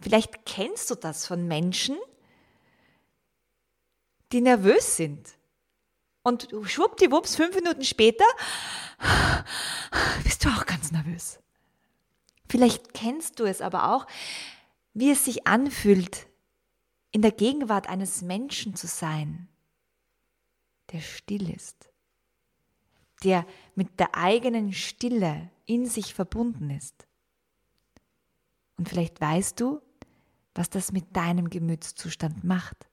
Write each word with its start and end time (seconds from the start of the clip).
Vielleicht 0.00 0.44
kennst 0.44 0.90
du 0.90 0.94
das 0.94 1.26
von 1.26 1.46
Menschen, 1.46 1.96
die 4.32 4.40
nervös 4.40 4.96
sind. 4.96 5.36
Und 6.22 6.48
schwuppdiwupps, 6.64 7.36
fünf 7.36 7.54
Minuten 7.54 7.84
später 7.84 8.24
bist 10.24 10.44
du 10.44 10.48
auch 10.48 10.66
ganz 10.66 10.90
nervös. 10.90 11.38
Vielleicht 12.48 12.94
kennst 12.94 13.38
du 13.38 13.44
es 13.44 13.60
aber 13.60 13.94
auch, 13.94 14.06
wie 14.94 15.10
es 15.10 15.24
sich 15.24 15.46
anfühlt, 15.46 16.26
in 17.12 17.22
der 17.22 17.32
Gegenwart 17.32 17.88
eines 17.88 18.22
Menschen 18.22 18.74
zu 18.74 18.86
sein, 18.86 19.48
der 20.92 21.00
still 21.00 21.48
ist, 21.48 21.90
der 23.22 23.46
mit 23.74 23.98
der 23.98 24.14
eigenen 24.14 24.72
Stille 24.72 25.50
in 25.64 25.86
sich 25.86 26.14
verbunden 26.14 26.70
ist. 26.70 27.06
Und 28.76 28.88
vielleicht 28.88 29.20
weißt 29.20 29.60
du, 29.60 29.80
was 30.56 30.70
das 30.70 30.92
mit 30.92 31.16
deinem 31.16 31.50
Gemütszustand 31.50 32.44
macht, 32.44 32.88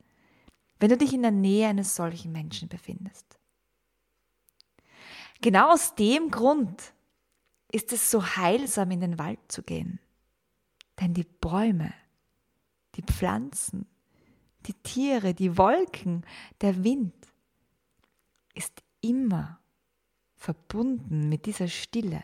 wenn 0.79 0.89
du 0.89 0.97
dich 0.97 1.13
in 1.13 1.21
der 1.21 1.31
Nähe 1.31 1.67
eines 1.67 1.95
solchen 1.95 2.31
Menschen 2.31 2.67
befindest. 2.67 3.39
Genau 5.41 5.73
aus 5.73 5.95
dem 5.95 6.29
Grund 6.29 6.93
ist 7.71 7.91
es 7.91 8.09
so 8.09 8.25
heilsam, 8.25 8.91
in 8.91 9.01
den 9.01 9.19
Wald 9.19 9.39
zu 9.47 9.63
gehen. 9.63 9.99
Denn 10.99 11.13
die 11.13 11.23
Bäume, 11.25 11.93
die 12.95 13.01
Pflanzen, 13.01 13.87
die 14.67 14.73
Tiere, 14.73 15.33
die 15.33 15.57
Wolken, 15.57 16.25
der 16.61 16.83
Wind 16.83 17.13
ist 18.53 18.83
immer 19.01 19.59
verbunden 20.35 21.29
mit 21.29 21.45
dieser 21.45 21.67
Stille. 21.67 22.23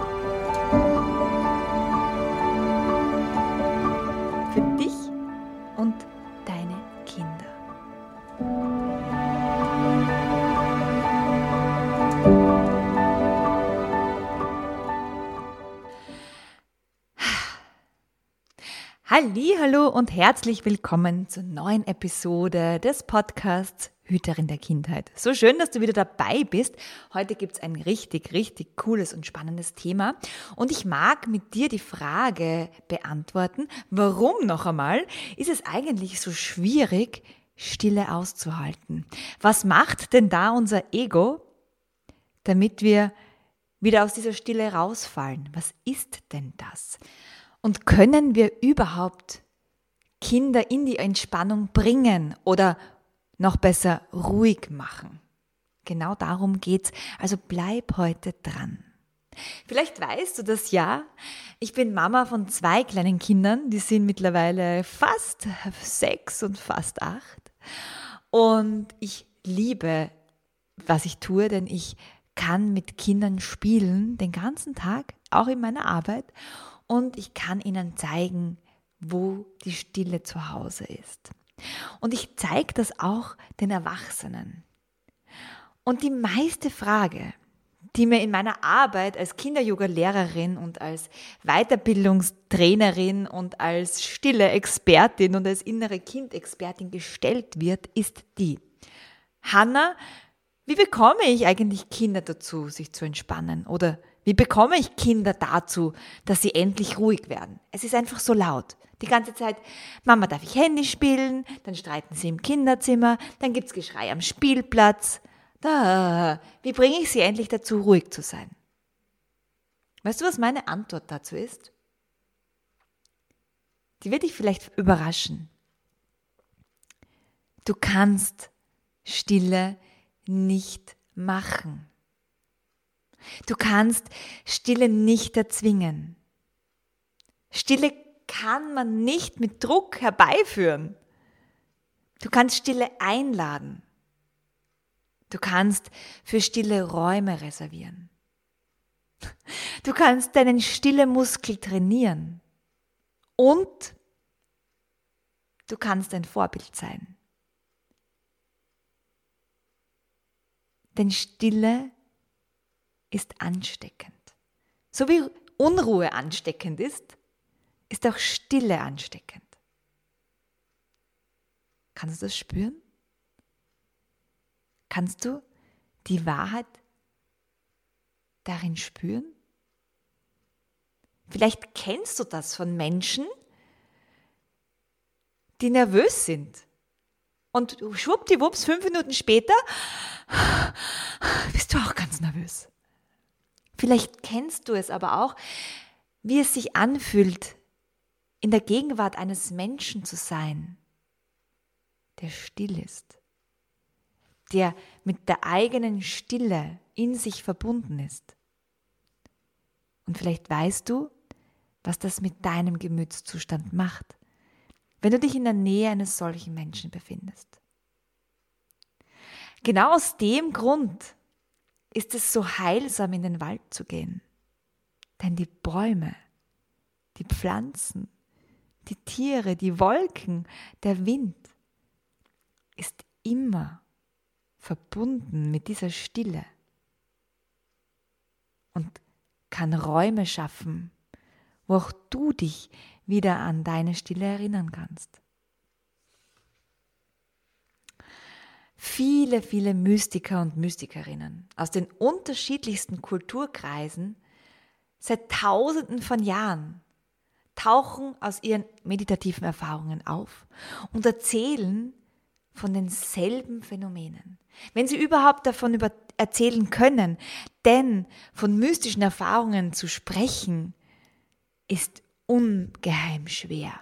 Hallo 19.23 19.87
und 19.87 20.11
herzlich 20.11 20.65
willkommen 20.65 21.29
zur 21.29 21.43
neuen 21.43 21.85
Episode 21.85 22.79
des 22.79 23.03
Podcasts 23.03 23.91
Hüterin 24.01 24.47
der 24.47 24.57
Kindheit. 24.57 25.11
So 25.13 25.35
schön, 25.35 25.59
dass 25.59 25.69
du 25.69 25.79
wieder 25.79 25.93
dabei 25.93 26.43
bist. 26.43 26.75
Heute 27.13 27.35
gibt 27.35 27.53
es 27.53 27.61
ein 27.61 27.75
richtig, 27.75 28.33
richtig 28.33 28.75
cooles 28.77 29.13
und 29.13 29.27
spannendes 29.27 29.75
Thema. 29.75 30.15
Und 30.55 30.71
ich 30.71 30.85
mag 30.85 31.27
mit 31.27 31.53
dir 31.53 31.69
die 31.69 31.77
Frage 31.77 32.71
beantworten, 32.87 33.67
warum 33.91 34.47
noch 34.47 34.65
einmal 34.65 35.05
ist 35.37 35.51
es 35.51 35.63
eigentlich 35.67 36.19
so 36.19 36.31
schwierig, 36.31 37.21
Stille 37.55 38.11
auszuhalten? 38.11 39.05
Was 39.39 39.65
macht 39.65 40.13
denn 40.13 40.29
da 40.29 40.49
unser 40.49 40.95
Ego, 40.95 41.45
damit 42.43 42.81
wir 42.81 43.13
wieder 43.81 44.03
aus 44.03 44.13
dieser 44.13 44.33
Stille 44.33 44.73
rausfallen? 44.73 45.47
Was 45.53 45.75
ist 45.85 46.33
denn 46.33 46.53
das? 46.57 46.97
Und 47.61 47.85
können 47.85 48.35
wir 48.35 48.51
überhaupt 48.61 49.43
Kinder 50.19 50.71
in 50.71 50.85
die 50.85 50.97
Entspannung 50.97 51.69
bringen 51.73 52.35
oder 52.43 52.77
noch 53.37 53.57
besser 53.57 54.01
ruhig 54.13 54.69
machen? 54.69 55.19
Genau 55.85 56.15
darum 56.15 56.59
geht's. 56.59 56.91
Also 57.19 57.37
bleib 57.37 57.97
heute 57.97 58.33
dran. 58.43 58.83
Vielleicht 59.67 59.99
weißt 59.99 60.39
du 60.39 60.43
das 60.43 60.71
ja. 60.71 61.03
Ich 61.59 61.73
bin 61.73 61.93
Mama 61.93 62.25
von 62.25 62.47
zwei 62.49 62.83
kleinen 62.83 63.19
Kindern, 63.19 63.69
die 63.69 63.79
sind 63.79 64.05
mittlerweile 64.05 64.83
fast 64.83 65.47
sechs 65.81 66.43
und 66.43 66.57
fast 66.57 67.01
acht. 67.01 67.51
Und 68.29 68.87
ich 68.99 69.25
liebe, 69.45 70.11
was 70.85 71.05
ich 71.05 71.17
tue, 71.17 71.47
denn 71.47 71.67
ich 71.67 71.95
kann 72.35 72.73
mit 72.73 72.97
Kindern 72.97 73.39
spielen 73.39 74.17
den 74.17 74.31
ganzen 74.31 74.75
Tag, 74.75 75.13
auch 75.29 75.47
in 75.47 75.59
meiner 75.59 75.85
Arbeit 75.85 76.25
und 76.91 77.17
ich 77.17 77.33
kann 77.33 77.61
ihnen 77.61 77.95
zeigen, 77.95 78.57
wo 78.99 79.45
die 79.63 79.71
Stille 79.71 80.23
zu 80.23 80.49
Hause 80.49 80.83
ist. 80.83 81.29
Und 82.01 82.13
ich 82.13 82.35
zeige 82.35 82.73
das 82.73 82.99
auch 82.99 83.37
den 83.61 83.71
Erwachsenen. 83.71 84.65
Und 85.85 86.03
die 86.03 86.09
meiste 86.09 86.69
Frage, 86.69 87.33
die 87.95 88.05
mir 88.05 88.21
in 88.21 88.29
meiner 88.29 88.61
Arbeit 88.61 89.15
als 89.15 89.37
Kinder-Yoga-Lehrerin 89.37 90.57
und 90.57 90.81
als 90.81 91.09
Weiterbildungstrainerin 91.45 93.25
und 93.25 93.61
als 93.61 94.03
stille 94.03 94.49
Expertin 94.49 95.37
und 95.37 95.47
als 95.47 95.61
innere 95.61 96.01
Kind-Expertin 96.01 96.91
gestellt 96.91 97.61
wird, 97.61 97.87
ist 97.95 98.25
die. 98.37 98.59
Hanna, 99.41 99.95
wie 100.65 100.75
bekomme 100.75 101.23
ich 101.25 101.45
eigentlich 101.45 101.89
Kinder 101.89 102.19
dazu, 102.19 102.67
sich 102.67 102.91
zu 102.91 103.05
entspannen? 103.05 103.65
Oder 103.65 103.97
wie 104.23 104.33
bekomme 104.33 104.77
ich 104.77 104.95
Kinder 104.95 105.33
dazu, 105.33 105.93
dass 106.25 106.41
sie 106.41 106.53
endlich 106.53 106.97
ruhig 106.97 107.29
werden? 107.29 107.59
Es 107.71 107.83
ist 107.83 107.95
einfach 107.95 108.19
so 108.19 108.33
laut. 108.33 108.77
Die 109.01 109.07
ganze 109.07 109.33
Zeit, 109.33 109.57
Mama, 110.03 110.27
darf 110.27 110.43
ich 110.43 110.55
Handy 110.55 110.83
spielen? 110.83 111.43
Dann 111.63 111.75
streiten 111.75 112.13
sie 112.13 112.27
im 112.27 112.41
Kinderzimmer, 112.41 113.17
dann 113.39 113.53
gibt's 113.53 113.73
Geschrei 113.73 114.11
am 114.11 114.21
Spielplatz. 114.21 115.21
Da, 115.59 116.39
wie 116.61 116.73
bringe 116.73 116.99
ich 116.99 117.11
sie 117.11 117.21
endlich 117.21 117.47
dazu, 117.47 117.81
ruhig 117.81 118.11
zu 118.11 118.21
sein? 118.21 118.49
Weißt 120.03 120.21
du, 120.21 120.25
was 120.25 120.37
meine 120.37 120.67
Antwort 120.67 121.09
dazu 121.09 121.35
ist? 121.35 121.71
Die 124.03 124.11
wird 124.11 124.23
dich 124.23 124.33
vielleicht 124.33 124.75
überraschen. 124.77 125.49
Du 127.65 127.75
kannst 127.75 128.49
Stille 129.03 129.77
nicht 130.25 130.97
machen. 131.13 131.90
Du 133.45 133.55
kannst 133.55 134.05
Stille 134.45 134.89
nicht 134.89 135.37
erzwingen. 135.37 136.15
Stille 137.51 137.93
kann 138.27 138.73
man 138.73 139.03
nicht 139.03 139.39
mit 139.39 139.63
Druck 139.63 140.01
herbeiführen. 140.01 140.95
Du 142.21 142.29
kannst 142.29 142.57
Stille 142.57 142.89
einladen. 142.99 143.81
Du 145.29 145.37
kannst 145.37 145.89
für 146.23 146.41
stille 146.41 146.83
Räume 146.83 147.41
reservieren. 147.41 148.09
Du 149.83 149.93
kannst 149.93 150.35
deinen 150.35 150.61
stille 150.61 151.07
Muskel 151.07 151.57
trainieren. 151.57 152.41
Und 153.35 153.95
du 155.67 155.77
kannst 155.77 156.13
ein 156.13 156.25
Vorbild 156.25 156.75
sein. 156.75 157.17
Denn 160.97 161.09
Stille 161.09 161.91
ist 163.11 163.39
ansteckend. 163.39 164.15
So 164.91 165.07
wie 165.07 165.21
Unruhe 165.57 166.11
ansteckend 166.11 166.79
ist, 166.79 167.17
ist 167.89 168.07
auch 168.07 168.17
Stille 168.17 168.79
ansteckend. 168.79 169.43
Kannst 171.93 172.21
du 172.21 172.25
das 172.25 172.35
spüren? 172.35 172.75
Kannst 174.89 175.23
du 175.23 175.43
die 176.07 176.25
Wahrheit 176.25 176.65
darin 178.43 178.75
spüren? 178.75 179.25
Vielleicht 181.29 181.75
kennst 181.75 182.19
du 182.19 182.23
das 182.23 182.55
von 182.55 182.75
Menschen, 182.75 183.27
die 185.61 185.69
nervös 185.69 186.25
sind. 186.25 186.65
Und 187.51 187.77
schwuppdiwupps, 187.93 188.65
fünf 188.65 188.83
Minuten 188.83 189.13
später 189.13 189.53
bist 191.53 191.73
du 191.73 191.77
auch 191.77 191.93
ganz 191.95 192.19
nervös. 192.19 192.67
Vielleicht 193.81 194.21
kennst 194.21 194.69
du 194.69 194.73
es 194.73 194.91
aber 194.91 195.23
auch, 195.23 195.35
wie 196.21 196.39
es 196.39 196.53
sich 196.53 196.75
anfühlt, 196.75 197.55
in 198.39 198.51
der 198.51 198.59
Gegenwart 198.59 199.17
eines 199.17 199.49
Menschen 199.49 200.05
zu 200.05 200.15
sein, 200.15 200.77
der 202.21 202.29
still 202.29 202.77
ist, 202.77 203.17
der 204.53 204.75
mit 205.03 205.27
der 205.27 205.43
eigenen 205.43 206.03
Stille 206.03 206.79
in 206.93 207.15
sich 207.15 207.41
verbunden 207.41 207.97
ist. 207.97 208.35
Und 210.05 210.15
vielleicht 210.15 210.47
weißt 210.47 210.87
du, 210.87 211.09
was 211.83 211.97
das 211.97 212.21
mit 212.21 212.45
deinem 212.45 212.77
Gemütszustand 212.77 213.73
macht, 213.73 214.15
wenn 215.01 215.11
du 215.11 215.17
dich 215.17 215.33
in 215.33 215.43
der 215.43 215.53
Nähe 215.53 215.89
eines 215.89 216.19
solchen 216.19 216.53
Menschen 216.53 216.91
befindest. 216.91 217.59
Genau 219.63 219.95
aus 219.95 220.17
dem 220.17 220.53
Grund 220.53 221.15
ist 221.93 222.15
es 222.15 222.31
so 222.31 222.47
heilsam, 222.57 223.13
in 223.13 223.23
den 223.23 223.41
Wald 223.41 223.61
zu 223.69 223.85
gehen. 223.85 224.21
Denn 225.21 225.35
die 225.35 225.45
Bäume, 225.45 226.15
die 227.17 227.25
Pflanzen, 227.25 228.09
die 228.87 228.95
Tiere, 228.95 229.55
die 229.55 229.79
Wolken, 229.79 230.47
der 230.83 231.05
Wind 231.05 231.35
ist 232.75 233.05
immer 233.23 233.81
verbunden 234.57 235.51
mit 235.51 235.67
dieser 235.67 235.89
Stille 235.89 236.45
und 238.73 239.01
kann 239.49 239.73
Räume 239.73 240.25
schaffen, 240.25 240.91
wo 241.67 241.75
auch 241.75 241.91
du 242.09 242.31
dich 242.31 242.69
wieder 243.05 243.39
an 243.39 243.63
deine 243.63 243.95
Stille 243.95 244.25
erinnern 244.25 244.71
kannst. 244.71 245.21
Viele, 248.83 249.43
viele 249.43 249.75
Mystiker 249.75 250.41
und 250.41 250.57
Mystikerinnen 250.57 251.47
aus 251.55 251.69
den 251.69 251.85
unterschiedlichsten 251.99 252.99
Kulturkreisen 252.99 254.15
seit 254.97 255.29
Tausenden 255.29 256.01
von 256.01 256.23
Jahren 256.23 256.81
tauchen 257.53 258.15
aus 258.21 258.41
ihren 258.41 258.65
meditativen 258.83 259.43
Erfahrungen 259.43 260.03
auf 260.07 260.47
und 260.93 261.05
erzählen 261.05 261.93
von 262.55 262.73
denselben 262.73 263.61
Phänomenen. 263.61 264.39
Wenn 264.73 264.87
sie 264.87 264.97
überhaupt 264.97 265.45
davon 265.45 265.75
über 265.75 265.91
erzählen 266.17 266.71
können, 266.71 267.19
denn 267.65 268.07
von 268.33 268.57
mystischen 268.57 269.03
Erfahrungen 269.03 269.73
zu 269.73 269.87
sprechen, 269.87 270.73
ist 271.67 272.01
ungeheim 272.25 273.27
schwer. 273.27 273.79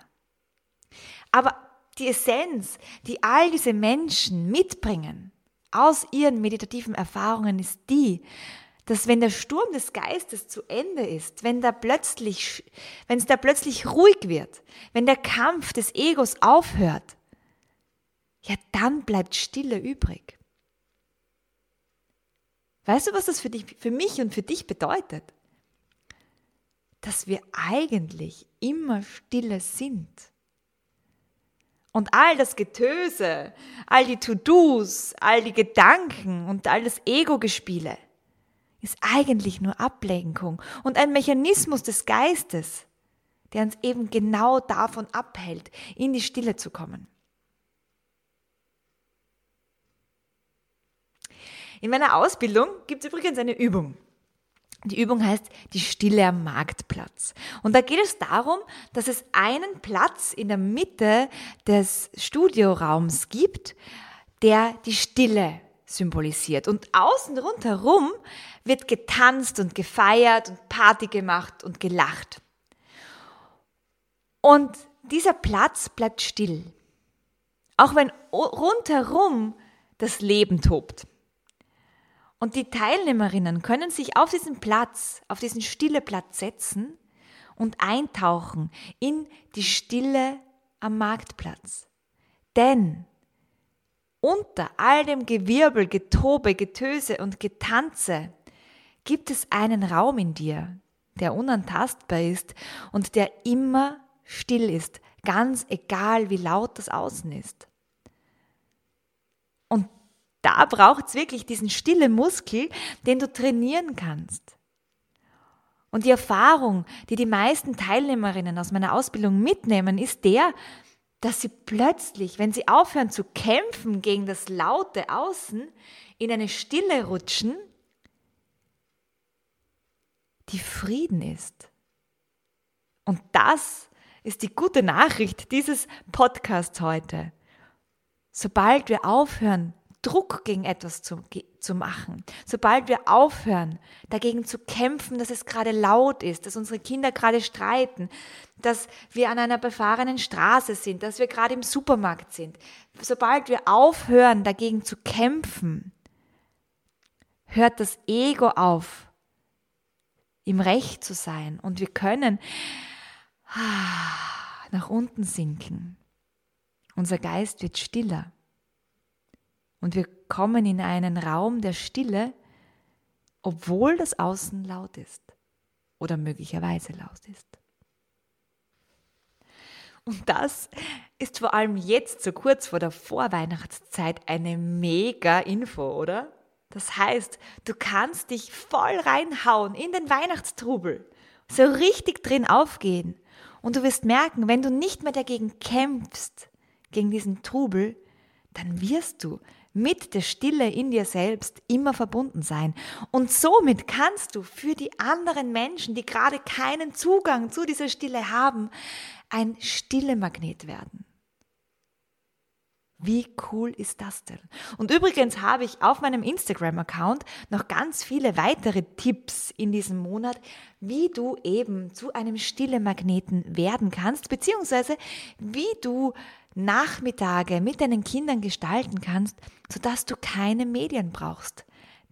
Aber 1.31 1.69
die 1.99 2.07
Essenz, 2.07 2.77
die 3.05 3.21
all 3.21 3.51
diese 3.51 3.73
Menschen 3.73 4.49
mitbringen 4.49 5.31
aus 5.71 6.07
ihren 6.11 6.41
meditativen 6.41 6.95
Erfahrungen, 6.95 7.59
ist 7.59 7.79
die, 7.89 8.23
dass 8.85 9.07
wenn 9.07 9.21
der 9.21 9.29
Sturm 9.29 9.71
des 9.71 9.93
Geistes 9.93 10.47
zu 10.47 10.63
Ende 10.67 11.05
ist, 11.05 11.43
wenn 11.43 11.61
da 11.61 11.71
plötzlich, 11.71 12.63
wenn 13.07 13.19
es 13.19 13.27
da 13.27 13.37
plötzlich 13.37 13.85
ruhig 13.85 14.17
wird, 14.23 14.63
wenn 14.93 15.05
der 15.05 15.15
Kampf 15.15 15.73
des 15.73 15.93
Egos 15.93 16.41
aufhört, 16.41 17.15
ja, 18.41 18.55
dann 18.71 19.03
bleibt 19.03 19.35
Stille 19.35 19.77
übrig. 19.77 20.39
Weißt 22.85 23.07
du, 23.07 23.13
was 23.13 23.25
das 23.25 23.39
für 23.39 23.51
dich, 23.51 23.75
für 23.77 23.91
mich 23.91 24.19
und 24.19 24.33
für 24.33 24.41
dich 24.41 24.65
bedeutet? 24.65 25.23
Dass 27.01 27.27
wir 27.27 27.41
eigentlich 27.51 28.47
immer 28.59 29.03
stille 29.03 29.59
sind. 29.59 30.28
Und 31.91 32.13
all 32.13 32.38
das 32.38 32.56
Getöse, 32.56 33.53
all 33.88 34.06
die 34.06 34.18
To-Dos, 34.18 35.15
all 35.19 35.44
die 35.44 35.53
Gedanken 35.53 36.47
und 36.47 36.68
all 36.68 36.83
das 36.83 37.01
Ego-Gespiele 37.06 37.97
ist 38.81 38.97
eigentlich 39.01 39.59
nur 39.59 39.80
Ablenkung 39.80 40.62
und 40.83 40.97
ein 40.97 41.12
Mechanismus 41.12 41.83
des 41.83 42.06
Geistes, 42.06 42.86
der 43.53 43.63
uns 43.63 43.77
eben 43.81 44.09
genau 44.09 44.59
davon 44.59 45.07
abhält, 45.12 45.71
in 45.95 46.13
die 46.13 46.21
Stille 46.21 46.56
zu 46.56 46.69
kommen. 46.69 47.07
In 51.81 51.89
meiner 51.89 52.15
Ausbildung 52.15 52.68
gibt 52.88 53.03
es 53.03 53.12
übrigens 53.12 53.38
eine 53.38 53.57
Übung. 53.57 53.97
Die 54.85 55.01
Übung 55.01 55.25
heißt 55.25 55.45
die 55.73 55.79
Stille 55.79 56.25
am 56.25 56.43
Marktplatz. 56.43 57.33
Und 57.63 57.75
da 57.75 57.81
geht 57.81 57.99
es 58.01 58.17
darum, 58.17 58.59
dass 58.93 59.07
es 59.07 59.25
einen 59.33 59.81
Platz 59.81 60.33
in 60.33 60.47
der 60.47 60.57
Mitte 60.57 61.29
des 61.67 62.09
Studioraums 62.15 63.27
gibt, 63.29 63.75
der 64.41 64.73
die 64.85 64.93
Stille 64.93 65.59
symbolisiert. 65.85 66.67
Und 66.67 66.87
außen 66.93 67.37
rundherum 67.37 68.11
wird 68.63 68.87
getanzt 68.87 69.59
und 69.59 69.75
gefeiert 69.75 70.49
und 70.49 70.69
Party 70.69 71.07
gemacht 71.07 71.63
und 71.63 71.79
gelacht. 71.79 72.41
Und 74.41 74.77
dieser 75.03 75.33
Platz 75.33 75.89
bleibt 75.89 76.21
still. 76.21 76.63
Auch 77.75 77.95
wenn 77.95 78.11
rundherum 78.31 79.55
das 79.97 80.21
Leben 80.21 80.61
tobt. 80.61 81.07
Und 82.39 82.56
die 82.56 82.69
Teilnehmerinnen 82.69 83.62
können 83.62 83.91
sich 83.91 84.15
auf 84.15 84.31
diesen 84.31 84.59
Platz, 84.59 85.21
auf 85.27 85.39
diesen 85.39 85.62
stille 85.62 86.01
Platz 86.01 86.39
setzen 86.39 86.97
und 87.56 87.75
eintauchen 87.80 88.71
in 89.00 89.27
die 89.56 89.63
Stille 89.63 90.39
am 90.80 90.97
Marktplatz. 90.97 91.88
Denn 92.56 93.06
unter 94.21 94.69
all 94.77 95.06
dem 95.06 95.25
Gewirbel, 95.25 95.88
Getobe, 95.88 96.56
Getöse 96.56 97.18
und 97.18 97.39
Getanze 97.39 98.33
gibt 99.03 99.31
es 99.31 99.47
einen 99.50 99.83
Raum 99.83 100.18
in 100.18 100.33
dir, 100.33 100.77
der 101.15 101.33
unantastbar 101.33 102.21
ist 102.21 102.53
und 102.92 103.15
der 103.15 103.45
immer 103.45 104.00
still 104.24 104.69
ist, 104.69 105.01
ganz 105.24 105.65
egal 105.69 106.30
wie 106.30 106.38
laut 106.38 106.77
das 106.77 106.89
Außen 106.89 107.31
ist. 107.31 107.69
Da 110.41 110.65
braucht 110.65 111.07
es 111.07 111.15
wirklich 111.15 111.45
diesen 111.45 111.69
stillen 111.69 112.13
Muskel, 112.13 112.69
den 113.06 113.19
du 113.19 113.31
trainieren 113.31 113.95
kannst. 113.95 114.57
Und 115.91 116.06
die 116.06 116.12
Erfahrung, 116.12 116.86
die 117.09 117.15
die 117.15 117.25
meisten 117.25 117.75
Teilnehmerinnen 117.75 118.57
aus 118.57 118.71
meiner 118.71 118.94
Ausbildung 118.94 119.39
mitnehmen, 119.39 119.97
ist 119.97 120.24
der, 120.24 120.53
dass 121.21 121.41
sie 121.41 121.50
plötzlich, 121.50 122.39
wenn 122.39 122.53
sie 122.53 122.68
aufhören 122.68 123.09
zu 123.09 123.24
kämpfen 123.24 124.01
gegen 124.01 124.25
das 124.25 124.50
laute 124.50 125.09
Außen, 125.09 125.68
in 126.18 126.31
eine 126.31 126.47
Stille 126.47 127.06
rutschen, 127.06 127.57
die 130.50 130.59
Frieden 130.59 131.21
ist. 131.21 131.69
Und 133.06 133.21
das 133.31 133.89
ist 134.24 134.44
die 134.44 134.53
gute 134.53 134.83
Nachricht 134.83 135.51
dieses 135.51 135.88
Podcasts 136.12 136.81
heute. 136.81 137.31
Sobald 138.31 138.89
wir 138.89 139.06
aufhören, 139.06 139.74
Druck 140.01 140.45
gegen 140.45 140.63
etwas 140.63 141.01
zu, 141.01 141.23
zu 141.59 141.75
machen, 141.75 142.23
sobald 142.45 142.87
wir 142.87 143.07
aufhören, 143.07 143.79
dagegen 144.09 144.45
zu 144.45 144.57
kämpfen, 144.57 145.17
dass 145.17 145.29
es 145.29 145.45
gerade 145.45 145.71
laut 145.71 146.23
ist, 146.23 146.45
dass 146.45 146.55
unsere 146.55 146.79
Kinder 146.79 147.11
gerade 147.11 147.41
streiten, 147.41 148.09
dass 148.57 148.87
wir 149.11 149.29
an 149.29 149.39
einer 149.39 149.57
befahrenen 149.57 150.17
Straße 150.17 150.75
sind, 150.75 151.03
dass 151.03 151.19
wir 151.19 151.27
gerade 151.27 151.53
im 151.53 151.63
Supermarkt 151.63 152.31
sind, 152.31 152.57
sobald 153.01 153.49
wir 153.49 153.61
aufhören, 153.65 154.45
dagegen 154.45 154.83
zu 154.83 154.95
kämpfen, 154.95 155.91
hört 157.45 157.79
das 157.81 157.99
Ego 158.07 158.49
auf, 158.49 159.07
im 160.45 160.61
Recht 160.61 161.03
zu 161.03 161.13
sein 161.13 161.59
und 161.59 161.79
wir 161.79 161.87
können 161.87 162.39
nach 164.71 164.89
unten 164.89 165.23
sinken. 165.23 165.97
Unser 166.95 167.18
Geist 167.18 167.61
wird 167.61 167.77
stiller. 167.77 168.31
Und 169.81 169.95
wir 169.95 170.06
kommen 170.28 170.66
in 170.66 170.81
einen 170.81 171.18
Raum 171.18 171.62
der 171.62 171.74
Stille, 171.74 172.33
obwohl 173.42 173.98
das 173.98 174.19
Außen 174.19 174.64
laut 174.66 174.98
ist 174.98 175.21
oder 176.00 176.18
möglicherweise 176.18 176.94
laut 176.94 177.28
ist. 177.28 177.48
Und 180.06 180.28
das 180.28 180.69
ist 181.19 181.40
vor 181.40 181.54
allem 181.54 181.78
jetzt, 181.78 182.24
so 182.24 182.31
kurz 182.31 182.68
vor 182.68 182.80
der 182.80 182.92
Vorweihnachtszeit, 182.92 184.28
eine 184.28 184.57
mega 184.57 185.40
Info, 185.40 185.83
oder? 185.94 186.31
Das 186.69 186.98
heißt, 186.98 187.40
du 187.66 187.74
kannst 187.74 188.31
dich 188.31 188.52
voll 188.52 189.00
reinhauen 189.00 189.76
in 189.76 189.92
den 189.92 190.09
Weihnachtstrubel, 190.09 191.07
so 191.52 191.64
richtig 191.64 192.24
drin 192.24 192.48
aufgehen. 192.48 193.19
Und 193.62 193.76
du 193.76 193.83
wirst 193.83 194.06
merken, 194.06 194.48
wenn 194.48 194.62
du 194.62 194.71
nicht 194.71 195.04
mehr 195.04 195.12
dagegen 195.12 195.59
kämpfst, 195.59 196.50
gegen 196.92 197.12
diesen 197.12 197.44
Trubel, 197.44 197.95
dann 198.54 198.81
wirst 198.81 199.24
du 199.24 199.40
mit 199.81 200.14
der 200.14 200.21
Stille 200.21 200.69
in 200.69 200.92
dir 200.92 201.06
selbst 201.06 201.62
immer 201.68 201.94
verbunden 201.94 202.42
sein. 202.42 202.74
Und 203.12 203.31
somit 203.31 203.88
kannst 203.88 204.36
du 204.36 204.44
für 204.44 204.76
die 204.76 205.00
anderen 205.00 205.52
Menschen, 205.52 205.95
die 205.95 206.06
gerade 206.06 206.40
keinen 206.40 206.94
Zugang 206.94 207.52
zu 207.52 207.66
dieser 207.66 207.90
Stille 207.90 208.31
haben, 208.31 208.69
ein 209.30 209.56
stille 209.59 210.16
Magnet 210.16 210.68
werden. 210.68 211.06
Wie 213.02 213.28
cool 213.52 213.69
ist 213.69 214.02
das 214.02 214.26
denn? 214.26 214.40
Und 214.78 214.92
übrigens 214.92 215.40
habe 215.40 215.64
ich 215.64 215.81
auf 215.81 216.02
meinem 216.02 216.21
Instagram-Account 216.21 217.24
noch 217.50 217.69
ganz 217.69 218.04
viele 218.04 218.36
weitere 218.36 218.81
Tipps 218.81 219.54
in 219.56 219.71
diesem 219.71 219.98
Monat, 219.98 220.38
wie 220.81 221.07
du 221.07 221.38
eben 221.45 221.94
zu 221.94 222.12
einem 222.12 222.36
stille 222.36 222.81
Magneten 222.81 223.56
werden 223.56 223.90
kannst, 223.90 224.28
beziehungsweise 224.28 224.98
wie 225.38 225.69
du 225.81 226.12
Nachmittage 226.56 227.61
mit 227.61 227.81
deinen 227.81 228.03
Kindern 228.03 228.41
gestalten 228.41 229.01
kannst, 229.01 229.37
sodass 229.71 230.06
du 230.06 230.15
keine 230.19 230.65
Medien 230.65 231.11
brauchst. 231.11 231.65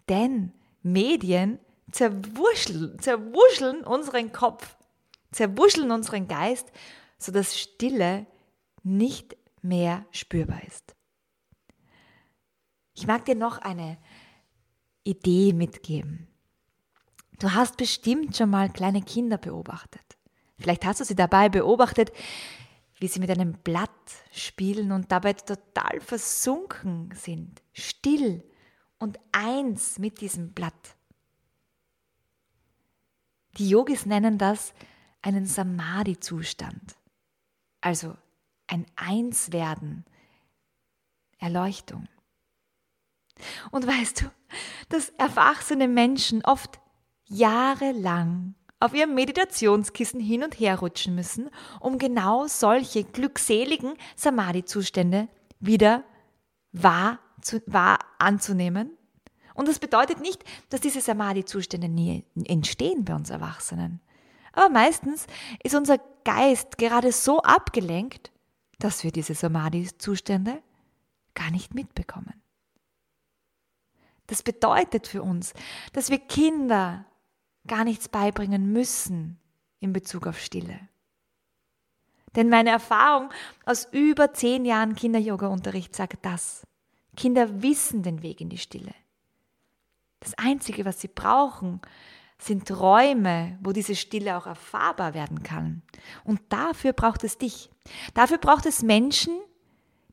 Denn 0.09 0.53
Medien 0.83 1.59
zerwuscheln, 1.91 2.99
zerwuscheln 2.99 3.83
unseren 3.83 4.31
Kopf, 4.31 4.77
zerwuscheln 5.31 5.91
unseren 5.91 6.27
Geist, 6.27 6.71
sodass 7.17 7.57
Stille 7.57 8.25
nicht 8.83 9.35
mehr 9.61 10.05
spürbar 10.11 10.61
ist. 10.65 10.95
Ich 12.93 13.05
mag 13.05 13.25
dir 13.25 13.35
noch 13.35 13.59
eine 13.59 13.97
Idee 15.03 15.53
mitgeben. 15.53 16.27
Du 17.39 17.53
hast 17.53 17.77
bestimmt 17.77 18.35
schon 18.35 18.49
mal 18.49 18.69
kleine 18.69 19.01
Kinder 19.01 19.37
beobachtet. 19.37 20.01
Vielleicht 20.57 20.85
hast 20.85 20.99
du 20.99 21.03
sie 21.03 21.15
dabei 21.15 21.49
beobachtet, 21.49 22.11
wie 22.99 23.07
sie 23.07 23.19
mit 23.19 23.29
einem 23.29 23.53
Blatt 23.53 23.89
spielen 24.31 24.91
und 24.91 25.11
dabei 25.11 25.33
total 25.33 25.99
versunken 25.99 27.11
sind, 27.15 27.61
still 27.73 28.43
und 28.97 29.19
eins 29.31 29.99
mit 29.99 30.21
diesem 30.21 30.53
Blatt. 30.53 30.95
Die 33.57 33.69
Yogis 33.69 34.05
nennen 34.05 34.37
das 34.37 34.73
einen 35.21 35.45
Samadhi-Zustand, 35.45 36.95
also 37.81 38.15
ein 38.67 38.85
Einswerden, 38.95 40.05
Erleuchtung. 41.39 42.07
Und 43.71 43.85
weißt 43.85 44.21
du, 44.21 44.31
dass 44.89 45.09
erwachsene 45.09 45.87
Menschen 45.87 46.43
oft 46.43 46.79
jahrelang 47.25 48.55
auf 48.79 48.93
ihrem 48.93 49.15
Meditationskissen 49.15 50.19
hin 50.19 50.43
und 50.43 50.59
her 50.59 50.79
rutschen 50.79 51.15
müssen, 51.15 51.49
um 51.79 51.97
genau 51.97 52.47
solche 52.47 53.03
glückseligen 53.03 53.93
Samadhi-Zustände 54.15 55.27
wieder 55.59 56.03
wahr, 56.71 57.19
zu, 57.41 57.61
wahr 57.65 57.99
anzunehmen. 58.19 58.91
Und 59.55 59.67
das 59.67 59.79
bedeutet 59.79 60.19
nicht, 60.19 60.43
dass 60.69 60.81
diese 60.81 61.01
Samadhi-Zustände 61.01 61.89
nie 61.89 62.23
entstehen 62.45 63.05
bei 63.05 63.15
uns 63.15 63.31
Erwachsenen. 63.31 64.01
Aber 64.53 64.69
meistens 64.69 65.25
ist 65.63 65.75
unser 65.75 65.99
Geist 66.23 66.77
gerade 66.77 67.11
so 67.11 67.41
abgelenkt, 67.41 68.31
dass 68.79 69.03
wir 69.03 69.11
diese 69.11 69.33
Samadhi-Zustände 69.33 70.61
gar 71.33 71.49
nicht 71.51 71.73
mitbekommen. 71.73 72.41
Das 74.27 74.43
bedeutet 74.43 75.07
für 75.07 75.23
uns, 75.23 75.53
dass 75.93 76.09
wir 76.09 76.19
Kinder 76.19 77.05
gar 77.67 77.83
nichts 77.83 78.09
beibringen 78.09 78.71
müssen 78.71 79.39
in 79.79 79.93
Bezug 79.93 80.27
auf 80.27 80.39
Stille. 80.39 80.79
Denn 82.35 82.49
meine 82.49 82.69
Erfahrung 82.69 83.29
aus 83.65 83.87
über 83.91 84.33
zehn 84.33 84.65
Jahren 84.65 84.95
Kinder-Yoga-Unterricht 84.95 85.95
sagt 85.95 86.23
das. 86.25 86.67
Kinder 87.15 87.61
wissen 87.61 88.03
den 88.03 88.21
Weg 88.21 88.41
in 88.41 88.49
die 88.49 88.59
Stille. 88.59 88.93
Das 90.19 90.37
Einzige, 90.37 90.85
was 90.85 91.01
sie 91.01 91.07
brauchen, 91.07 91.81
sind 92.39 92.69
Räume, 92.71 93.57
wo 93.63 93.71
diese 93.71 93.95
Stille 93.95 94.37
auch 94.37 94.45
erfahrbar 94.45 95.13
werden 95.13 95.41
kann. 95.41 95.81
Und 96.23 96.41
dafür 96.49 96.93
braucht 96.93 97.23
es 97.23 97.37
dich. 97.37 97.71
Dafür 98.13 98.37
braucht 98.37 98.65
es 98.65 98.83
Menschen, 98.83 99.39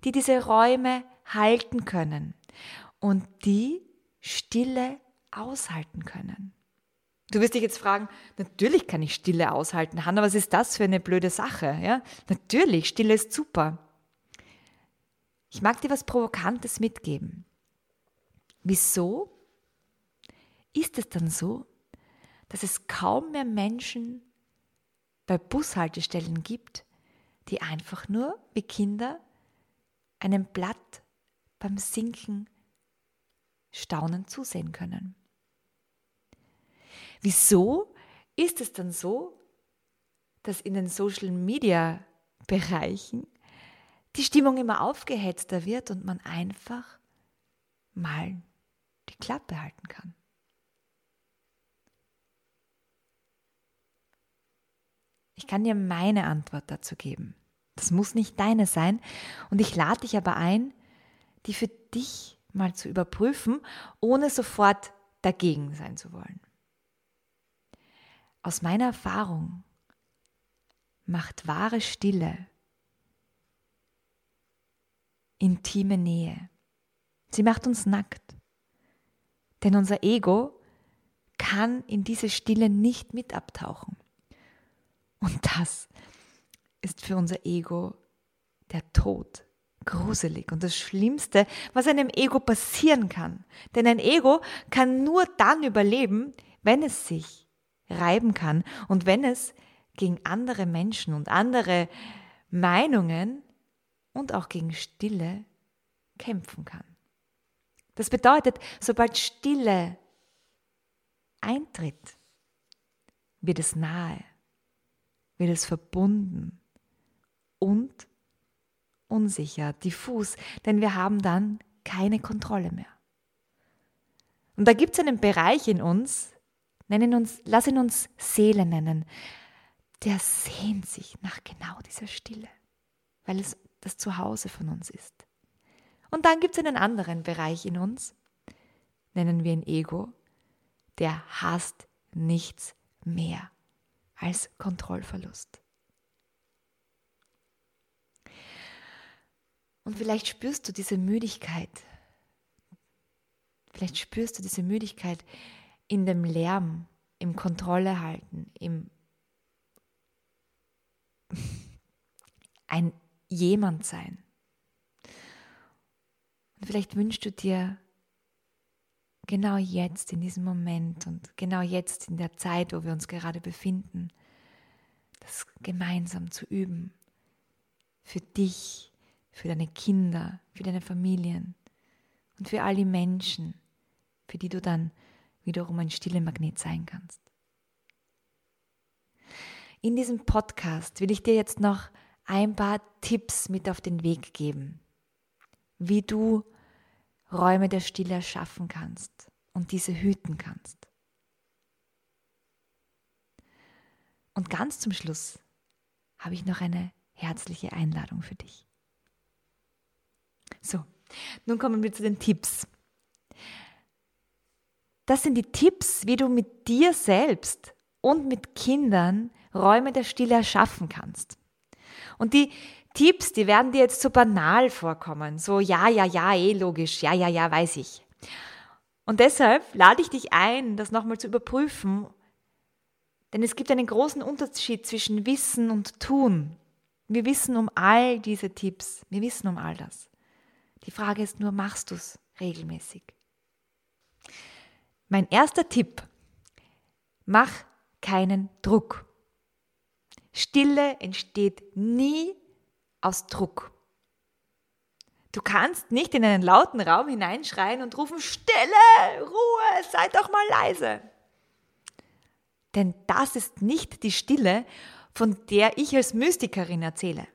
die 0.04 0.12
diese 0.12 0.44
Räume 0.44 1.04
halten 1.26 1.84
können 1.84 2.34
und 3.00 3.26
die 3.44 3.82
Stille 4.20 4.98
aushalten 5.30 6.04
können. 6.04 6.52
Du 7.34 7.40
wirst 7.40 7.54
dich 7.54 7.62
jetzt 7.62 7.78
fragen, 7.78 8.08
natürlich 8.38 8.86
kann 8.86 9.02
ich 9.02 9.12
Stille 9.12 9.50
aushalten, 9.50 10.06
Hanna, 10.06 10.22
was 10.22 10.36
ist 10.36 10.52
das 10.52 10.76
für 10.76 10.84
eine 10.84 11.00
blöde 11.00 11.30
Sache? 11.30 11.76
Ja? 11.82 12.00
Natürlich, 12.28 12.86
Stille 12.86 13.14
ist 13.14 13.32
super. 13.32 13.78
Ich 15.50 15.60
mag 15.60 15.80
dir 15.80 15.90
was 15.90 16.04
Provokantes 16.04 16.78
mitgeben. 16.78 17.44
Wieso 18.62 19.36
ist 20.74 20.96
es 20.96 21.08
dann 21.08 21.28
so, 21.28 21.66
dass 22.50 22.62
es 22.62 22.86
kaum 22.86 23.32
mehr 23.32 23.44
Menschen 23.44 24.22
bei 25.26 25.36
Bushaltestellen 25.36 26.44
gibt, 26.44 26.84
die 27.48 27.62
einfach 27.62 28.08
nur 28.08 28.38
wie 28.52 28.62
Kinder 28.62 29.18
einem 30.20 30.44
Blatt 30.44 31.02
beim 31.58 31.78
Sinken 31.78 32.48
staunend 33.72 34.30
zusehen 34.30 34.70
können? 34.70 35.16
Wieso 37.24 37.92
ist 38.36 38.60
es 38.60 38.72
dann 38.74 38.92
so, 38.92 39.40
dass 40.42 40.60
in 40.60 40.74
den 40.74 40.88
Social-Media-Bereichen 40.88 43.26
die 44.14 44.22
Stimmung 44.22 44.58
immer 44.58 44.82
aufgehetzter 44.82 45.64
wird 45.64 45.90
und 45.90 46.04
man 46.04 46.20
einfach 46.20 46.98
mal 47.94 48.42
die 49.08 49.16
Klappe 49.16 49.58
halten 49.58 49.88
kann? 49.88 50.14
Ich 55.34 55.46
kann 55.46 55.64
dir 55.64 55.74
meine 55.74 56.24
Antwort 56.24 56.64
dazu 56.66 56.94
geben. 56.94 57.34
Das 57.74 57.90
muss 57.90 58.14
nicht 58.14 58.38
deine 58.38 58.66
sein. 58.66 59.00
Und 59.48 59.62
ich 59.62 59.74
lade 59.74 60.00
dich 60.00 60.18
aber 60.18 60.36
ein, 60.36 60.74
die 61.46 61.54
für 61.54 61.68
dich 61.68 62.38
mal 62.52 62.74
zu 62.74 62.90
überprüfen, 62.90 63.62
ohne 64.00 64.28
sofort 64.28 64.92
dagegen 65.22 65.72
sein 65.72 65.96
zu 65.96 66.12
wollen. 66.12 66.42
Aus 68.44 68.60
meiner 68.60 68.84
Erfahrung 68.84 69.64
macht 71.06 71.46
wahre 71.46 71.80
Stille 71.80 72.46
intime 75.38 75.96
Nähe. 75.96 76.50
Sie 77.30 77.42
macht 77.42 77.66
uns 77.66 77.86
nackt. 77.86 78.36
Denn 79.62 79.76
unser 79.76 80.02
Ego 80.02 80.60
kann 81.38 81.84
in 81.86 82.04
diese 82.04 82.28
Stille 82.28 82.68
nicht 82.68 83.14
mit 83.14 83.34
abtauchen. 83.34 83.96
Und 85.20 85.38
das 85.56 85.88
ist 86.82 87.00
für 87.00 87.16
unser 87.16 87.46
Ego 87.46 87.94
der 88.72 88.82
Tod. 88.92 89.46
Gruselig 89.86 90.52
und 90.52 90.62
das 90.62 90.76
Schlimmste, 90.76 91.46
was 91.72 91.86
einem 91.86 92.08
Ego 92.08 92.40
passieren 92.40 93.08
kann. 93.08 93.44
Denn 93.74 93.86
ein 93.86 93.98
Ego 93.98 94.42
kann 94.68 95.02
nur 95.02 95.24
dann 95.38 95.62
überleben, 95.62 96.34
wenn 96.62 96.82
es 96.82 97.08
sich 97.08 97.43
reiben 97.88 98.34
kann 98.34 98.64
und 98.88 99.06
wenn 99.06 99.24
es 99.24 99.54
gegen 99.96 100.18
andere 100.24 100.66
Menschen 100.66 101.14
und 101.14 101.28
andere 101.28 101.88
Meinungen 102.50 103.42
und 104.12 104.32
auch 104.32 104.48
gegen 104.48 104.72
Stille 104.72 105.44
kämpfen 106.18 106.64
kann. 106.64 106.84
Das 107.94 108.10
bedeutet, 108.10 108.58
sobald 108.80 109.16
Stille 109.18 109.96
eintritt, 111.40 112.16
wird 113.40 113.58
es 113.58 113.76
nahe, 113.76 114.24
wird 115.36 115.50
es 115.50 115.66
verbunden 115.66 116.60
und 117.58 118.06
unsicher, 119.08 119.72
diffus, 119.74 120.36
denn 120.64 120.80
wir 120.80 120.94
haben 120.94 121.20
dann 121.20 121.58
keine 121.84 122.18
Kontrolle 122.18 122.72
mehr. 122.72 122.86
Und 124.56 124.66
da 124.66 124.72
gibt 124.72 124.94
es 124.94 125.00
einen 125.00 125.18
Bereich 125.18 125.68
in 125.68 125.82
uns, 125.82 126.33
Nennen 126.88 127.14
uns, 127.14 127.40
lass 127.44 127.66
uns 127.66 128.08
Seele 128.18 128.66
nennen. 128.66 129.04
Der 130.02 130.18
sehnt 130.18 130.86
sich 130.86 131.16
nach 131.22 131.42
genau 131.44 131.78
dieser 131.86 132.06
Stille, 132.06 132.48
weil 133.24 133.40
es 133.40 133.56
das 133.80 133.96
Zuhause 133.96 134.48
von 134.48 134.68
uns 134.68 134.90
ist. 134.90 135.26
Und 136.10 136.26
dann 136.26 136.40
gibt 136.40 136.56
es 136.56 136.64
einen 136.64 136.76
anderen 136.76 137.22
Bereich 137.22 137.64
in 137.66 137.78
uns, 137.78 138.14
nennen 139.14 139.44
wir 139.44 139.52
ihn 139.52 139.62
Ego, 139.66 140.12
der 140.98 141.24
hasst 141.42 141.88
nichts 142.12 142.74
mehr 143.04 143.50
als 144.14 144.50
Kontrollverlust. 144.58 145.60
Und 149.84 149.98
vielleicht 149.98 150.28
spürst 150.28 150.66
du 150.68 150.72
diese 150.72 150.96
Müdigkeit. 150.96 151.70
Vielleicht 153.72 153.98
spürst 153.98 154.38
du 154.38 154.42
diese 154.42 154.62
Müdigkeit, 154.62 155.24
in 155.88 156.06
dem 156.06 156.24
Lärm, 156.24 156.86
im 157.18 157.36
Kontrolle 157.36 158.00
halten, 158.00 158.50
im 158.58 158.90
ein 162.66 162.92
jemand 163.28 163.84
sein. 163.84 164.22
Und 166.56 166.66
vielleicht 166.66 166.96
wünschst 166.96 167.24
du 167.24 167.32
dir 167.32 167.78
genau 169.26 169.56
jetzt, 169.56 170.12
in 170.12 170.20
diesem 170.20 170.44
Moment 170.44 171.06
und 171.06 171.36
genau 171.36 171.62
jetzt 171.62 172.08
in 172.08 172.16
der 172.16 172.36
Zeit, 172.36 172.72
wo 172.72 172.84
wir 172.84 172.92
uns 172.92 173.08
gerade 173.08 173.40
befinden, 173.40 174.08
das 175.20 175.46
gemeinsam 175.62 176.30
zu 176.30 176.44
üben. 176.46 176.92
Für 178.02 178.20
dich, 178.20 178.92
für 179.32 179.48
deine 179.48 179.66
Kinder, 179.66 180.40
für 180.52 180.62
deine 180.62 180.80
Familien 180.80 181.54
und 182.38 182.48
für 182.48 182.62
all 182.62 182.76
die 182.76 182.84
Menschen, 182.84 183.54
für 184.28 184.38
die 184.38 184.48
du 184.48 184.60
dann 184.60 184.90
wiederum 185.44 185.78
ein 185.78 185.90
stille 185.90 186.20
Magnet 186.20 186.58
sein 186.58 186.86
kannst. 186.86 187.20
In 189.80 189.96
diesem 189.96 190.24
Podcast 190.24 191.00
will 191.00 191.10
ich 191.10 191.22
dir 191.22 191.34
jetzt 191.34 191.60
noch 191.60 191.90
ein 192.24 192.56
paar 192.56 192.80
Tipps 193.00 193.48
mit 193.48 193.68
auf 193.68 193.80
den 193.80 194.02
Weg 194.02 194.32
geben, 194.32 194.80
wie 195.78 196.02
du 196.02 196.42
Räume 197.30 197.68
der 197.68 197.80
Stille 197.80 198.14
erschaffen 198.14 198.68
kannst 198.68 199.30
und 199.52 199.72
diese 199.72 199.92
hüten 199.92 200.38
kannst. 200.38 200.88
Und 204.34 204.50
ganz 204.50 204.80
zum 204.80 204.92
Schluss 204.92 205.38
habe 206.18 206.34
ich 206.34 206.44
noch 206.44 206.60
eine 206.60 206.92
herzliche 207.12 207.72
Einladung 207.72 208.22
für 208.22 208.34
dich. 208.34 208.66
So, 210.60 210.84
nun 211.46 211.58
kommen 211.58 211.82
wir 211.82 211.92
zu 211.92 212.02
den 212.02 212.18
Tipps. 212.18 212.66
Das 215.06 215.22
sind 215.22 215.34
die 215.34 215.50
Tipps, 215.50 216.06
wie 216.06 216.16
du 216.16 216.28
mit 216.28 216.66
dir 216.68 216.92
selbst 216.94 217.74
und 218.00 218.26
mit 218.26 218.54
Kindern 218.54 219.30
Räume 219.54 219.92
der 219.92 220.04
Stille 220.04 220.34
erschaffen 220.34 220.88
kannst. 220.88 221.38
Und 222.18 222.34
die 222.34 222.50
Tipps, 222.94 223.32
die 223.32 223.46
werden 223.46 223.72
dir 223.72 223.80
jetzt 223.80 224.00
so 224.00 224.10
banal 224.10 224.70
vorkommen. 224.70 225.38
So, 225.38 225.60
ja, 225.60 225.88
ja, 225.88 226.04
ja, 226.04 226.34
eh 226.34 226.52
logisch, 226.52 227.02
ja, 227.02 227.12
ja, 227.12 227.28
ja, 227.28 227.50
weiß 227.50 227.76
ich. 227.76 228.04
Und 229.04 229.20
deshalb 229.20 229.62
lade 229.74 230.00
ich 230.00 230.08
dich 230.08 230.32
ein, 230.32 230.76
das 230.76 230.90
nochmal 230.90 231.18
zu 231.18 231.26
überprüfen. 231.26 232.06
Denn 233.32 233.42
es 233.42 233.56
gibt 233.56 233.70
einen 233.70 233.86
großen 233.86 234.22
Unterschied 234.22 234.86
zwischen 234.86 235.26
Wissen 235.26 235.70
und 235.70 236.00
Tun. 236.00 236.56
Wir 237.08 237.24
wissen 237.24 237.56
um 237.56 237.68
all 237.74 238.18
diese 238.20 238.50
Tipps. 238.50 239.04
Wir 239.10 239.20
wissen 239.20 239.48
um 239.48 239.58
all 239.58 239.76
das. 239.76 240.08
Die 240.86 240.90
Frage 240.90 241.22
ist 241.22 241.40
nur, 241.40 241.52
machst 241.52 241.90
du 241.90 241.96
es 241.96 242.18
regelmäßig? 242.40 243.02
Mein 245.14 245.28
erster 245.30 245.68
Tipp, 245.68 246.02
mach 247.24 247.52
keinen 248.00 248.50
Druck. 248.62 249.06
Stille 250.32 250.98
entsteht 250.98 251.76
nie 251.76 252.34
aus 253.00 253.28
Druck. 253.28 253.70
Du 255.30 255.40
kannst 255.40 255.92
nicht 255.92 256.16
in 256.16 256.24
einen 256.24 256.42
lauten 256.42 256.80
Raum 256.80 257.06
hineinschreien 257.06 257.80
und 257.80 257.96
rufen, 257.96 258.18
Stille, 258.18 259.20
Ruhe, 259.20 259.84
sei 259.92 260.08
doch 260.08 260.32
mal 260.32 260.48
leise. 260.48 261.00
Denn 262.74 262.92
das 263.06 263.36
ist 263.36 263.62
nicht 263.62 264.02
die 264.02 264.10
Stille, 264.10 264.66
von 265.14 265.46
der 265.46 265.78
ich 265.78 265.94
als 265.94 266.12
Mystikerin 266.12 266.82
erzähle. 266.82 267.28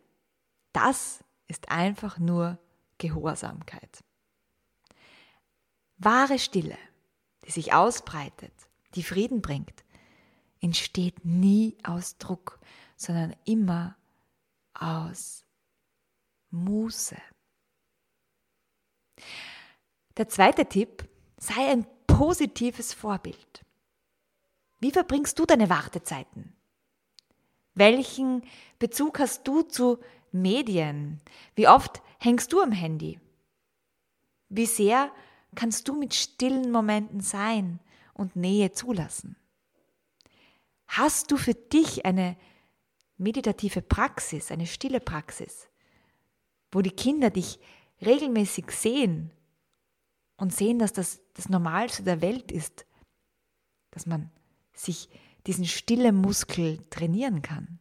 Das 0.74 1.24
ist 1.48 1.71
einfach 1.71 2.17
nur 2.17 2.57
Gehorsamkeit. 2.98 4.03
Wahre 5.95 6.39
Stille, 6.39 6.77
die 7.50 7.53
sich 7.53 7.74
ausbreitet, 7.74 8.53
die 8.94 9.01
Frieden 9.01 9.41
bringt, 9.41 9.84
entsteht 10.62 11.25
nie 11.25 11.75
aus 11.82 12.20
Druck, 12.20 12.60
sondern 12.96 13.36
immer 13.44 13.98
aus 14.75 15.44
Muße. 16.51 17.18
Der 20.18 20.29
zweite 20.29 20.68
Tipp, 20.68 21.10
sei 21.38 21.72
ein 21.72 21.88
positives 22.06 22.94
Vorbild. 22.94 23.65
Wie 24.79 24.91
verbringst 24.91 25.39
du 25.39 25.48
deine 25.48 25.72
Wartezeiten? 25.72 26.56
Welchen 27.74 28.44
Bezug 28.77 29.18
hast 29.18 29.48
du 29.48 29.63
zu 29.63 29.98
Medien? 30.32 31.20
Wie 31.56 31.68
oft 31.68 32.03
hängst 32.20 32.53
du 32.53 32.62
am 32.62 32.74
Handy? 32.74 33.20
Wie 34.50 34.68
sehr 34.68 35.12
kannst 35.56 35.88
du 35.88 35.98
mit 35.98 36.13
stillen 36.13 36.72
Momenten 36.72 37.22
sein 37.22 37.79
und 38.13 38.36
Nähe 38.36 38.72
zulassen? 38.72 39.36
Hast 40.88 41.32
du 41.32 41.38
für 41.38 41.53
dich 41.53 42.06
eine 42.06 42.38
meditative 43.18 43.82
Praxis, 43.82 44.51
eine 44.51 44.65
stille 44.65 45.00
Praxis, 45.00 45.70
wo 46.72 46.82
die 46.82 46.91
Kinder 46.91 47.29
dich 47.29 47.60
regelmäßig 48.01 48.72
sehen 48.72 49.32
und 50.38 50.53
sehen, 50.53 50.79
dass 50.79 50.94
das 50.94 51.22
das 51.34 51.50
Normalste 51.50 52.03
der 52.03 52.22
Welt 52.22 52.51
ist, 52.51 52.86
dass 53.91 54.06
man 54.06 54.32
sich 54.74 55.10
diesen 55.48 55.65
stillen 55.65 56.15
Muskel 56.15 56.79
trainieren 56.89 57.41
kann. 57.41 57.79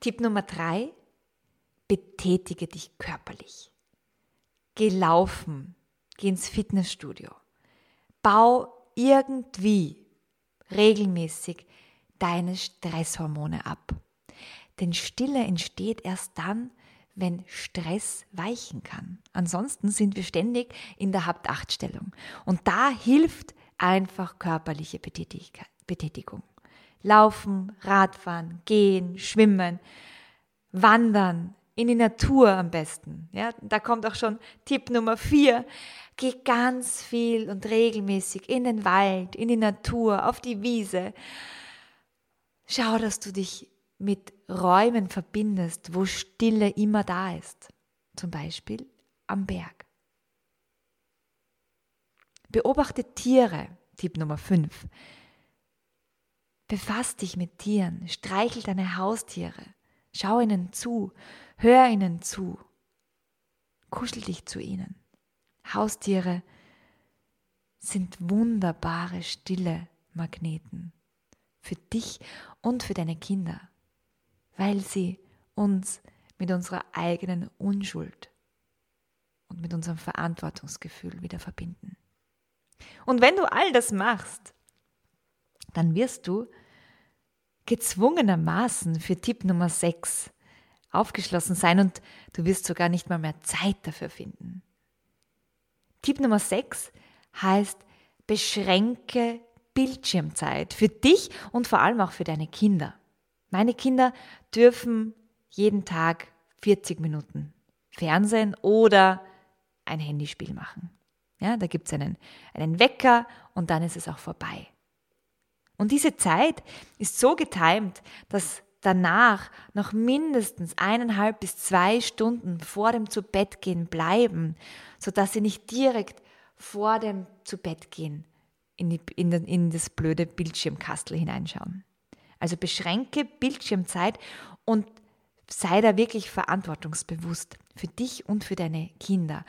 Tipp 0.00 0.20
Nummer 0.20 0.42
drei, 0.42 0.92
betätige 1.88 2.66
dich 2.66 2.96
körperlich. 2.98 3.70
Geh 4.74 4.88
laufen, 4.88 5.74
geh 6.16 6.28
ins 6.28 6.48
Fitnessstudio, 6.48 7.30
bau 8.22 8.72
irgendwie 8.94 10.04
regelmäßig 10.70 11.66
deine 12.18 12.56
Stresshormone 12.56 13.66
ab. 13.66 13.94
Denn 14.80 14.92
Stille 14.92 15.44
entsteht 15.44 16.04
erst 16.04 16.32
dann, 16.36 16.70
wenn 17.14 17.44
Stress 17.46 18.24
weichen 18.32 18.82
kann. 18.82 19.18
Ansonsten 19.32 19.90
sind 19.90 20.16
wir 20.16 20.24
ständig 20.24 20.74
in 20.96 21.12
der 21.12 21.26
Habt-Acht-Stellung. 21.26 22.12
Und 22.44 22.60
da 22.64 22.90
hilft 22.90 23.54
einfach 23.78 24.38
körperliche 24.38 24.98
Betätigung. 24.98 26.42
Laufen, 27.02 27.72
Radfahren, 27.82 28.62
gehen, 28.64 29.18
schwimmen, 29.18 29.78
wandern, 30.72 31.54
in 31.74 31.88
die 31.88 31.94
Natur 31.94 32.50
am 32.50 32.70
besten. 32.70 33.28
Ja, 33.32 33.50
da 33.60 33.80
kommt 33.80 34.06
auch 34.06 34.14
schon 34.14 34.38
Tipp 34.64 34.90
Nummer 34.90 35.16
vier. 35.16 35.66
Geh 36.16 36.34
ganz 36.44 37.02
viel 37.02 37.50
und 37.50 37.66
regelmäßig 37.66 38.48
in 38.48 38.64
den 38.64 38.84
Wald, 38.84 39.34
in 39.34 39.48
die 39.48 39.56
Natur, 39.56 40.28
auf 40.28 40.40
die 40.40 40.62
Wiese. 40.62 41.12
Schau, 42.66 42.98
dass 42.98 43.18
du 43.18 43.32
dich 43.32 43.68
mit 43.98 44.32
Räumen 44.48 45.08
verbindest, 45.08 45.94
wo 45.94 46.04
Stille 46.04 46.70
immer 46.70 47.02
da 47.02 47.34
ist. 47.34 47.68
Zum 48.16 48.30
Beispiel 48.30 48.86
am 49.26 49.46
Berg. 49.46 49.84
Beobachte 52.48 53.14
Tiere, 53.14 53.66
Tipp 53.96 54.16
Nummer 54.16 54.38
5. 54.38 54.86
Befass 56.68 57.16
dich 57.16 57.36
mit 57.36 57.58
Tieren, 57.58 58.06
streichel 58.08 58.62
deine 58.62 58.96
Haustiere, 58.96 59.62
schau 60.12 60.40
ihnen 60.40 60.72
zu, 60.72 61.12
hör 61.56 61.88
ihnen 61.88 62.22
zu, 62.22 62.58
kuschel 63.90 64.22
dich 64.22 64.46
zu 64.46 64.60
ihnen. 64.60 64.96
Haustiere 65.72 66.42
sind 67.78 68.16
wunderbare, 68.20 69.22
stille 69.22 69.88
Magneten 70.12 70.92
für 71.60 71.76
dich 71.76 72.20
und 72.60 72.82
für 72.82 72.94
deine 72.94 73.16
Kinder 73.16 73.60
weil 74.56 74.80
sie 74.80 75.18
uns 75.54 76.00
mit 76.38 76.50
unserer 76.50 76.84
eigenen 76.92 77.50
Unschuld 77.58 78.30
und 79.48 79.60
mit 79.60 79.74
unserem 79.74 79.98
Verantwortungsgefühl 79.98 81.22
wieder 81.22 81.38
verbinden. 81.38 81.96
Und 83.06 83.20
wenn 83.20 83.36
du 83.36 83.50
all 83.50 83.72
das 83.72 83.92
machst, 83.92 84.54
dann 85.72 85.94
wirst 85.94 86.26
du 86.26 86.46
gezwungenermaßen 87.66 89.00
für 89.00 89.20
Tipp 89.20 89.44
Nummer 89.44 89.68
6 89.68 90.30
aufgeschlossen 90.94 91.54
sein 91.54 91.80
und 91.80 92.00
du 92.32 92.44
wirst 92.44 92.66
sogar 92.66 92.88
nicht 92.88 93.08
mal 93.08 93.18
mehr 93.18 93.40
Zeit 93.42 93.76
dafür 93.82 94.10
finden. 94.10 94.62
Tipp 96.02 96.20
Nummer 96.20 96.38
6 96.38 96.92
heißt, 97.40 97.78
beschränke 98.26 99.40
Bildschirmzeit 99.74 100.72
für 100.72 100.88
dich 100.88 101.30
und 101.52 101.66
vor 101.66 101.80
allem 101.80 102.00
auch 102.00 102.12
für 102.12 102.24
deine 102.24 102.46
Kinder. 102.46 102.94
Meine 103.50 103.74
Kinder 103.74 104.12
dürfen 104.54 105.14
jeden 105.50 105.84
Tag 105.84 106.28
40 106.62 107.00
Minuten 107.00 107.52
Fernsehen 107.90 108.56
oder 108.62 109.22
ein 109.84 110.00
Handyspiel 110.00 110.52
machen. 110.54 110.90
Ja, 111.40 111.56
da 111.56 111.66
gibt 111.66 111.86
es 111.86 111.92
einen, 111.92 112.16
einen 112.54 112.78
Wecker 112.78 113.26
und 113.54 113.70
dann 113.70 113.82
ist 113.82 113.96
es 113.96 114.08
auch 114.08 114.18
vorbei. 114.18 114.68
Und 115.76 115.90
diese 115.92 116.16
Zeit 116.16 116.62
ist 116.98 117.18
so 117.18 117.36
getimt, 117.36 118.02
dass 118.28 118.62
danach 118.84 119.50
noch 119.72 119.92
mindestens 119.92 120.74
eineinhalb 120.76 121.40
bis 121.40 121.56
zwei 121.56 122.00
Stunden 122.00 122.60
vor 122.60 122.92
dem 122.92 123.08
Zubettgehen 123.08 123.86
bleiben, 123.86 124.56
sodass 124.98 125.32
sie 125.32 125.40
nicht 125.40 125.70
direkt 125.70 126.22
vor 126.56 126.98
dem 126.98 127.26
Zubettgehen 127.44 128.24
in, 128.76 128.90
die, 128.90 129.00
in, 129.16 129.32
in 129.32 129.70
das 129.70 129.90
blöde 129.90 130.26
Bildschirmkastel 130.26 131.18
hineinschauen. 131.18 131.84
Also 132.38 132.56
beschränke 132.56 133.24
Bildschirmzeit 133.24 134.18
und 134.64 134.86
sei 135.48 135.80
da 135.80 135.96
wirklich 135.96 136.30
verantwortungsbewusst 136.30 137.56
für 137.76 137.86
dich 137.86 138.28
und 138.28 138.44
für 138.44 138.56
deine 138.56 138.90
Kinder. 139.00 139.44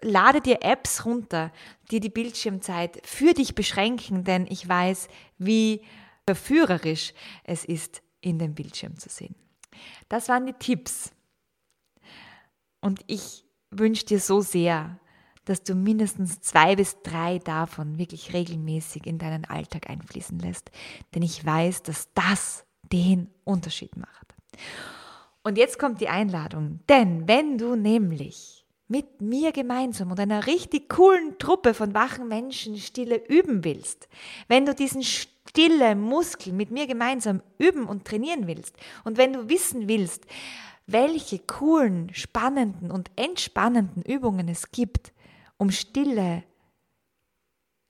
Lade 0.00 0.40
dir 0.40 0.62
Apps 0.62 1.04
runter, 1.04 1.52
die 1.90 2.00
die 2.00 2.10
Bildschirmzeit 2.10 3.00
für 3.04 3.34
dich 3.34 3.54
beschränken, 3.54 4.24
denn 4.24 4.46
ich 4.48 4.68
weiß, 4.68 5.08
wie 5.38 5.82
verführerisch 6.26 7.12
es 7.44 7.64
ist, 7.64 8.02
in 8.24 8.38
den 8.38 8.54
Bildschirm 8.54 8.98
zu 8.98 9.08
sehen. 9.08 9.34
Das 10.08 10.28
waren 10.28 10.46
die 10.46 10.54
Tipps. 10.54 11.12
Und 12.80 13.00
ich 13.06 13.44
wünsche 13.70 14.06
dir 14.06 14.20
so 14.20 14.40
sehr, 14.40 14.98
dass 15.44 15.62
du 15.62 15.74
mindestens 15.74 16.40
zwei 16.40 16.76
bis 16.76 17.02
drei 17.02 17.38
davon 17.38 17.98
wirklich 17.98 18.32
regelmäßig 18.32 19.06
in 19.06 19.18
deinen 19.18 19.44
Alltag 19.44 19.90
einfließen 19.90 20.38
lässt. 20.38 20.70
Denn 21.14 21.22
ich 21.22 21.44
weiß, 21.44 21.82
dass 21.82 22.12
das 22.14 22.64
den 22.92 23.30
Unterschied 23.44 23.96
macht. 23.96 24.34
Und 25.42 25.58
jetzt 25.58 25.78
kommt 25.78 26.00
die 26.00 26.08
Einladung. 26.08 26.80
Denn 26.88 27.28
wenn 27.28 27.58
du 27.58 27.76
nämlich 27.76 28.64
mit 28.88 29.20
mir 29.20 29.52
gemeinsam 29.52 30.10
und 30.10 30.20
einer 30.20 30.46
richtig 30.46 30.88
coolen 30.88 31.38
Truppe 31.38 31.74
von 31.74 31.94
wachen 31.94 32.28
Menschen 32.28 32.76
Stille 32.76 33.22
üben 33.28 33.64
willst, 33.64 34.08
wenn 34.48 34.64
du 34.66 34.74
diesen 34.74 35.02
stille 35.54 35.94
Muskel 35.94 36.52
mit 36.52 36.72
mir 36.72 36.88
gemeinsam 36.88 37.40
üben 37.58 37.86
und 37.86 38.04
trainieren 38.04 38.48
willst 38.48 38.76
und 39.04 39.18
wenn 39.18 39.32
du 39.32 39.48
wissen 39.48 39.88
willst, 39.88 40.26
welche 40.86 41.38
coolen, 41.38 42.12
spannenden 42.12 42.90
und 42.90 43.10
entspannenden 43.16 44.02
Übungen 44.02 44.48
es 44.48 44.72
gibt, 44.72 45.12
um 45.56 45.70
Stille 45.70 46.42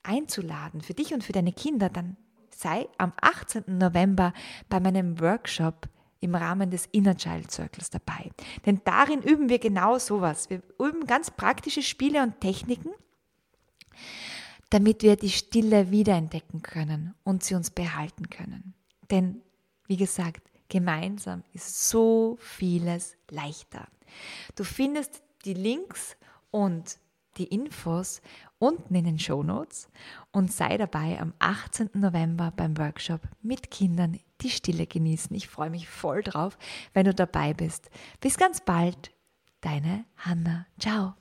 einzuladen 0.03 0.83
für 0.83 0.92
dich 0.92 1.14
und 1.14 1.24
für 1.24 1.33
deine 1.33 1.53
Kinder, 1.53 1.88
dann 1.88 2.18
sei 2.55 2.87
am 2.98 3.14
18. 3.20 3.64
November 3.79 4.35
bei 4.68 4.79
meinem 4.79 5.18
Workshop 5.18 5.88
im 6.20 6.35
Rahmen 6.35 6.70
des 6.70 6.87
Inner 6.92 7.16
Child 7.16 7.50
Circles 7.50 7.88
dabei. 7.90 8.31
Denn 8.66 8.83
darin 8.85 9.22
üben 9.22 9.48
wir 9.48 9.59
genau 9.59 9.98
sowas. 9.98 10.50
Wir 10.50 10.62
üben 10.79 11.07
ganz 11.07 11.31
praktische 11.31 11.83
Spiele 11.83 12.22
und 12.22 12.40
Techniken, 12.40 12.90
damit 14.75 15.05
wir 15.05 15.15
die 15.15 15.31
Stille 15.31 15.93
wiederentdecken 15.93 16.61
können 16.61 17.15
und 17.23 17.45
sie 17.45 17.55
uns 17.55 17.71
behalten 17.71 18.29
können. 18.29 18.75
Denn, 19.09 19.41
wie 19.87 19.97
gesagt, 19.97 20.51
gemeinsam 20.69 21.45
ist 21.53 21.89
so 21.89 22.37
vieles 22.41 23.17
leichter. 23.31 23.87
Du 24.57 24.65
findest 24.65 25.23
die 25.45 25.55
Links 25.55 26.17
und 26.51 26.99
die 27.37 27.45
Infos 27.45 28.21
unten 28.59 28.97
in 28.97 29.05
den 29.05 29.21
Show 29.21 29.45
Notes 29.45 29.89
und 30.33 30.53
sei 30.53 30.77
dabei 30.77 31.21
am 31.21 31.35
18. 31.39 31.91
November 31.95 32.53
beim 32.57 32.77
Workshop 32.77 33.21
mit 33.43 33.71
Kindern 33.71 34.19
die 34.41 34.51
Stille 34.51 34.89
genießen. 34.89 35.37
Ich 35.37 35.47
freue 35.47 35.71
mich 35.71 35.89
voll 35.89 36.25
drauf, 36.25 36.59
wenn 36.95 37.05
du 37.05 37.15
dabei 37.15 37.55
bist. 37.55 37.91
Bis 38.19 38.37
ganz 38.37 38.61
bald, 38.61 39.13
deine 39.61 40.05
Hanna. 40.17 40.67
Ciao. 40.81 41.15